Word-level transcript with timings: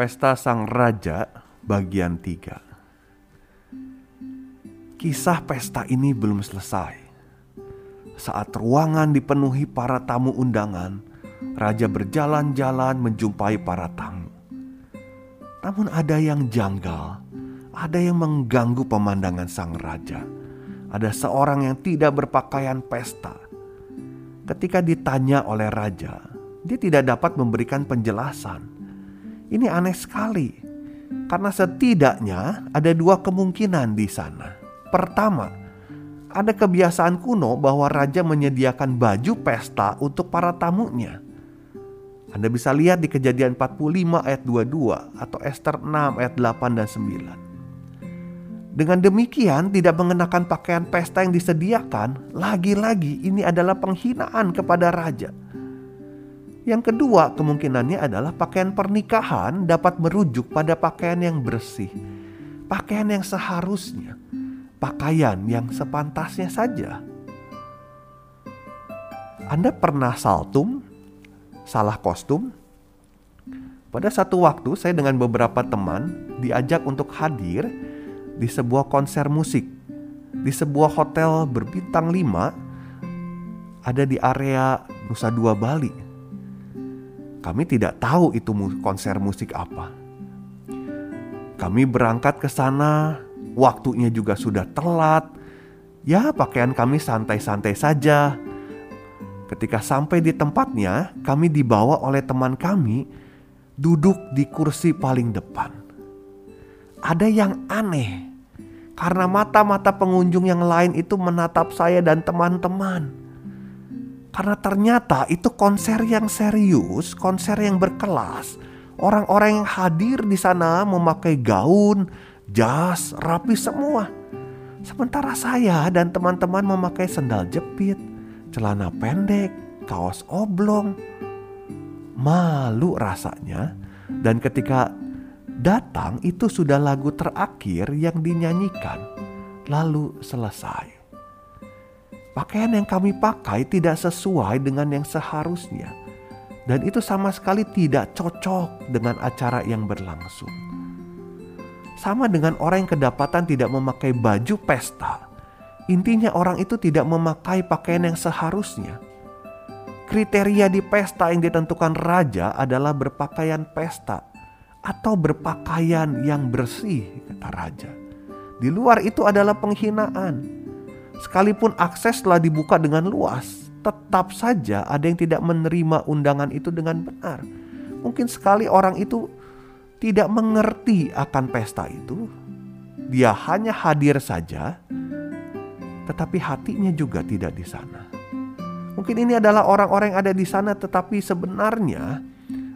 Pesta 0.00 0.32
Sang 0.32 0.64
Raja 0.64 1.28
bagian 1.60 2.24
3 2.24 4.96
Kisah 4.96 5.44
pesta 5.44 5.84
ini 5.92 6.16
belum 6.16 6.40
selesai. 6.40 6.96
Saat 8.16 8.56
ruangan 8.56 9.12
dipenuhi 9.12 9.68
para 9.68 10.00
tamu 10.08 10.32
undangan, 10.32 11.04
Raja 11.52 11.84
berjalan-jalan 11.84 12.96
menjumpai 12.96 13.60
para 13.60 13.92
tamu. 13.92 14.32
Namun 15.68 15.92
ada 15.92 16.16
yang 16.16 16.48
janggal, 16.48 17.20
ada 17.76 17.98
yang 18.00 18.24
mengganggu 18.24 18.88
pemandangan 18.88 19.52
sang 19.52 19.76
raja. 19.76 20.24
Ada 20.96 21.12
seorang 21.12 21.68
yang 21.68 21.76
tidak 21.84 22.24
berpakaian 22.24 22.80
pesta. 22.80 23.36
Ketika 24.48 24.80
ditanya 24.80 25.44
oleh 25.44 25.68
raja, 25.68 26.24
dia 26.64 26.80
tidak 26.80 27.04
dapat 27.04 27.36
memberikan 27.36 27.84
penjelasan 27.84 28.79
ini 29.50 29.66
aneh 29.66 29.92
sekali, 29.92 30.54
karena 31.26 31.50
setidaknya 31.50 32.70
ada 32.70 32.90
dua 32.94 33.18
kemungkinan 33.18 33.98
di 33.98 34.06
sana. 34.06 34.54
Pertama, 34.94 35.50
ada 36.30 36.54
kebiasaan 36.54 37.18
kuno 37.18 37.58
bahwa 37.58 37.90
raja 37.90 38.22
menyediakan 38.22 38.94
baju 38.94 39.34
pesta 39.42 39.98
untuk 39.98 40.30
para 40.30 40.54
tamunya. 40.54 41.18
Anda 42.30 42.46
bisa 42.46 42.70
lihat 42.70 43.02
di 43.02 43.10
kejadian 43.10 43.58
45 43.58 44.22
ayat 44.22 44.46
22 44.46 45.18
atau 45.18 45.38
Esther 45.42 45.82
6 45.82 46.22
ayat 46.22 46.38
8 46.38 46.78
dan 46.78 46.86
9. 46.86 47.50
Dengan 48.70 49.02
demikian 49.02 49.74
tidak 49.74 49.98
mengenakan 49.98 50.46
pakaian 50.46 50.86
pesta 50.86 51.26
yang 51.26 51.34
disediakan, 51.34 52.30
lagi-lagi 52.30 53.18
ini 53.26 53.42
adalah 53.42 53.74
penghinaan 53.74 54.54
kepada 54.54 54.94
raja. 54.94 55.34
Yang 56.70 56.94
kedua, 56.94 57.34
kemungkinannya 57.34 57.98
adalah 57.98 58.30
pakaian 58.30 58.70
pernikahan 58.70 59.66
dapat 59.66 59.98
merujuk 59.98 60.54
pada 60.54 60.78
pakaian 60.78 61.18
yang 61.18 61.42
bersih, 61.42 61.90
pakaian 62.70 63.10
yang 63.10 63.26
seharusnya, 63.26 64.14
pakaian 64.78 65.34
yang 65.50 65.66
sepantasnya 65.74 66.46
saja. 66.46 67.02
Anda 69.50 69.74
pernah 69.74 70.14
saltum, 70.14 70.78
salah 71.66 71.98
kostum? 71.98 72.54
Pada 73.90 74.06
satu 74.06 74.46
waktu, 74.46 74.78
saya 74.78 74.94
dengan 74.94 75.18
beberapa 75.18 75.66
teman 75.66 76.38
diajak 76.38 76.86
untuk 76.86 77.10
hadir 77.18 77.66
di 78.38 78.46
sebuah 78.46 78.86
konser 78.86 79.26
musik 79.26 79.66
di 80.30 80.54
sebuah 80.54 80.94
hotel 80.94 81.50
berbintang 81.50 82.14
5 82.14 83.82
ada 83.82 84.02
di 84.06 84.22
area 84.22 84.86
Nusa 85.10 85.34
Dua 85.34 85.58
Bali 85.58 86.09
kami 87.40 87.64
tidak 87.64 87.96
tahu 88.00 88.36
itu 88.36 88.52
konser 88.84 89.16
musik 89.16 89.56
apa. 89.56 89.88
Kami 91.56 91.84
berangkat 91.84 92.40
ke 92.40 92.48
sana, 92.48 93.20
waktunya 93.56 94.08
juga 94.08 94.36
sudah 94.36 94.64
telat. 94.72 95.28
Ya, 96.04 96.32
pakaian 96.32 96.72
kami 96.72 96.96
santai-santai 96.96 97.76
saja. 97.76 98.36
Ketika 99.48 99.80
sampai 99.84 100.24
di 100.24 100.32
tempatnya, 100.32 101.12
kami 101.20 101.52
dibawa 101.52 102.00
oleh 102.00 102.24
teman 102.24 102.56
kami 102.56 103.04
duduk 103.76 104.16
di 104.36 104.44
kursi 104.48 104.92
paling 104.92 105.32
depan. 105.32 105.72
Ada 107.00 107.28
yang 107.28 107.64
aneh 107.68 108.28
karena 108.92 109.24
mata-mata 109.24 109.88
pengunjung 109.96 110.44
yang 110.44 110.60
lain 110.60 110.92
itu 110.92 111.16
menatap 111.16 111.72
saya 111.72 112.04
dan 112.04 112.20
teman-teman. 112.20 113.08
Karena 114.30 114.54
ternyata 114.54 115.26
itu 115.26 115.50
konser 115.58 116.06
yang 116.06 116.30
serius, 116.30 117.18
konser 117.18 117.58
yang 117.58 117.82
berkelas. 117.82 118.58
Orang-orang 119.00 119.62
yang 119.62 119.68
hadir 119.68 120.18
di 120.22 120.38
sana 120.38 120.86
memakai 120.86 121.34
gaun, 121.40 122.06
jas, 122.46 123.10
rapi 123.18 123.58
semua. 123.58 124.06
Sementara 124.86 125.34
saya 125.34 125.90
dan 125.90 126.14
teman-teman 126.14 126.62
memakai 126.62 127.10
sendal 127.10 127.48
jepit, 127.50 127.98
celana 128.54 128.88
pendek, 128.88 129.50
kaos 129.84 130.22
oblong. 130.30 130.94
Malu 132.14 132.94
rasanya. 132.94 133.74
Dan 134.10 134.38
ketika 134.38 134.92
datang 135.48 136.22
itu 136.22 136.46
sudah 136.46 136.78
lagu 136.78 137.10
terakhir 137.16 137.90
yang 137.96 138.20
dinyanyikan. 138.20 139.00
Lalu 139.66 140.20
selesai. 140.20 140.99
Pakaian 142.40 142.72
yang 142.72 142.88
kami 142.88 143.12
pakai 143.12 143.68
tidak 143.68 144.00
sesuai 144.00 144.64
dengan 144.64 144.88
yang 144.88 145.04
seharusnya, 145.04 145.92
dan 146.64 146.80
itu 146.88 146.96
sama 146.96 147.28
sekali 147.28 147.68
tidak 147.68 148.16
cocok 148.16 148.88
dengan 148.88 149.20
acara 149.20 149.60
yang 149.68 149.84
berlangsung. 149.84 150.48
Sama 152.00 152.32
dengan 152.32 152.56
orang 152.56 152.88
yang 152.88 152.96
kedapatan 152.96 153.44
tidak 153.44 153.68
memakai 153.68 154.16
baju 154.16 154.56
pesta, 154.56 155.28
intinya 155.92 156.32
orang 156.32 156.56
itu 156.56 156.80
tidak 156.80 157.04
memakai 157.04 157.60
pakaian 157.60 158.08
yang 158.08 158.16
seharusnya. 158.16 158.96
Kriteria 160.08 160.72
di 160.72 160.80
pesta 160.80 161.28
yang 161.28 161.44
ditentukan 161.44 161.92
raja 161.92 162.56
adalah 162.56 162.96
berpakaian 162.96 163.68
pesta 163.76 164.24
atau 164.80 165.12
berpakaian 165.12 166.24
yang 166.24 166.48
bersih, 166.48 167.04
kata 167.28 167.48
raja. 167.52 167.92
Di 168.64 168.72
luar 168.72 169.04
itu 169.04 169.28
adalah 169.28 169.60
penghinaan 169.60 170.59
Sekalipun 171.20 171.76
akses 171.76 172.24
telah 172.24 172.40
dibuka 172.40 172.80
dengan 172.80 173.04
luas, 173.04 173.68
tetap 173.84 174.32
saja 174.32 174.88
ada 174.88 175.04
yang 175.04 175.20
tidak 175.20 175.40
menerima 175.44 176.08
undangan 176.08 176.48
itu 176.48 176.72
dengan 176.72 177.04
benar. 177.04 177.44
Mungkin 178.00 178.24
sekali 178.24 178.64
orang 178.64 178.96
itu 178.96 179.28
tidak 180.00 180.32
mengerti 180.32 181.12
akan 181.12 181.52
pesta 181.52 181.84
itu. 181.92 182.24
Dia 183.12 183.36
hanya 183.36 183.74
hadir 183.74 184.16
saja, 184.16 184.80
tetapi 186.08 186.40
hatinya 186.40 186.88
juga 186.96 187.20
tidak 187.20 187.52
di 187.52 187.68
sana. 187.68 188.08
Mungkin 188.96 189.16
ini 189.20 189.36
adalah 189.36 189.68
orang-orang 189.68 190.16
yang 190.16 190.20
ada 190.24 190.32
di 190.32 190.46
sana, 190.48 190.72
tetapi 190.72 191.20
sebenarnya 191.20 192.20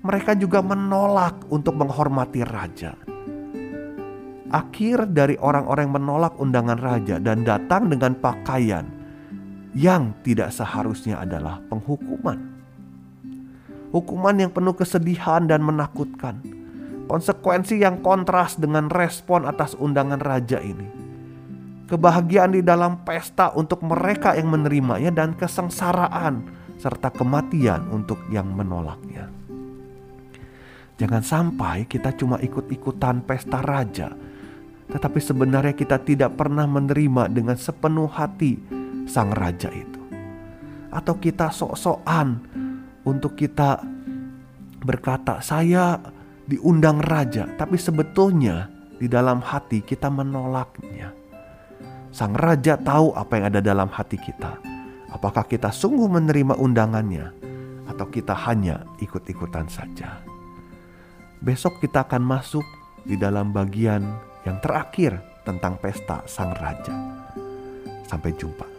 mereka 0.00 0.32
juga 0.32 0.64
menolak 0.64 1.44
untuk 1.52 1.76
menghormati 1.76 2.40
raja 2.40 3.09
akhir 4.50 5.14
dari 5.14 5.38
orang-orang 5.38 5.90
menolak 5.90 6.34
undangan 6.38 6.78
raja 6.78 7.22
dan 7.22 7.46
datang 7.46 7.86
dengan 7.90 8.18
pakaian 8.18 8.86
yang 9.74 10.14
tidak 10.26 10.50
seharusnya 10.50 11.22
adalah 11.22 11.62
penghukuman. 11.70 12.38
Hukuman 13.90 14.36
yang 14.38 14.50
penuh 14.54 14.74
kesedihan 14.74 15.46
dan 15.46 15.62
menakutkan. 15.66 16.42
Konsekuensi 17.10 17.82
yang 17.82 18.06
kontras 18.06 18.54
dengan 18.54 18.86
respon 18.86 19.42
atas 19.42 19.74
undangan 19.74 20.22
raja 20.22 20.62
ini. 20.62 20.86
Kebahagiaan 21.90 22.54
di 22.54 22.62
dalam 22.62 23.02
pesta 23.02 23.50
untuk 23.50 23.82
mereka 23.82 24.38
yang 24.38 24.46
menerimanya 24.46 25.10
dan 25.10 25.34
kesengsaraan 25.34 26.46
serta 26.78 27.10
kematian 27.10 27.90
untuk 27.90 28.22
yang 28.30 28.46
menolaknya. 28.46 29.26
Jangan 31.02 31.24
sampai 31.26 31.90
kita 31.90 32.14
cuma 32.14 32.38
ikut-ikutan 32.38 33.26
pesta 33.26 33.58
raja, 33.58 34.14
tetapi 34.90 35.22
sebenarnya 35.22 35.74
kita 35.74 36.02
tidak 36.02 36.34
pernah 36.34 36.66
menerima 36.66 37.30
dengan 37.30 37.54
sepenuh 37.54 38.10
hati 38.10 38.58
sang 39.06 39.30
raja 39.30 39.70
itu. 39.70 40.02
Atau 40.90 41.22
kita 41.22 41.54
sok-sokan 41.54 42.42
untuk 43.06 43.38
kita 43.38 43.78
berkata, 44.82 45.38
"Saya 45.38 46.02
diundang 46.50 46.98
raja," 46.98 47.46
tapi 47.54 47.78
sebetulnya 47.78 48.66
di 48.98 49.06
dalam 49.06 49.38
hati 49.38 49.80
kita 49.80 50.10
menolaknya. 50.10 51.14
Sang 52.10 52.34
raja 52.34 52.74
tahu 52.74 53.14
apa 53.14 53.38
yang 53.38 53.46
ada 53.54 53.62
dalam 53.62 53.86
hati 53.86 54.18
kita. 54.18 54.58
Apakah 55.14 55.46
kita 55.46 55.70
sungguh 55.70 56.10
menerima 56.10 56.58
undangannya 56.58 57.30
atau 57.86 58.06
kita 58.10 58.34
hanya 58.50 58.82
ikut-ikutan 58.98 59.70
saja? 59.70 60.18
Besok 61.38 61.78
kita 61.78 62.02
akan 62.02 62.22
masuk 62.26 62.66
di 63.06 63.14
dalam 63.14 63.54
bagian 63.54 64.29
yang 64.46 64.62
terakhir 64.62 65.18
tentang 65.42 65.76
pesta 65.82 66.22
sang 66.30 66.54
raja. 66.54 66.94
Sampai 68.06 68.34
jumpa. 68.38 68.69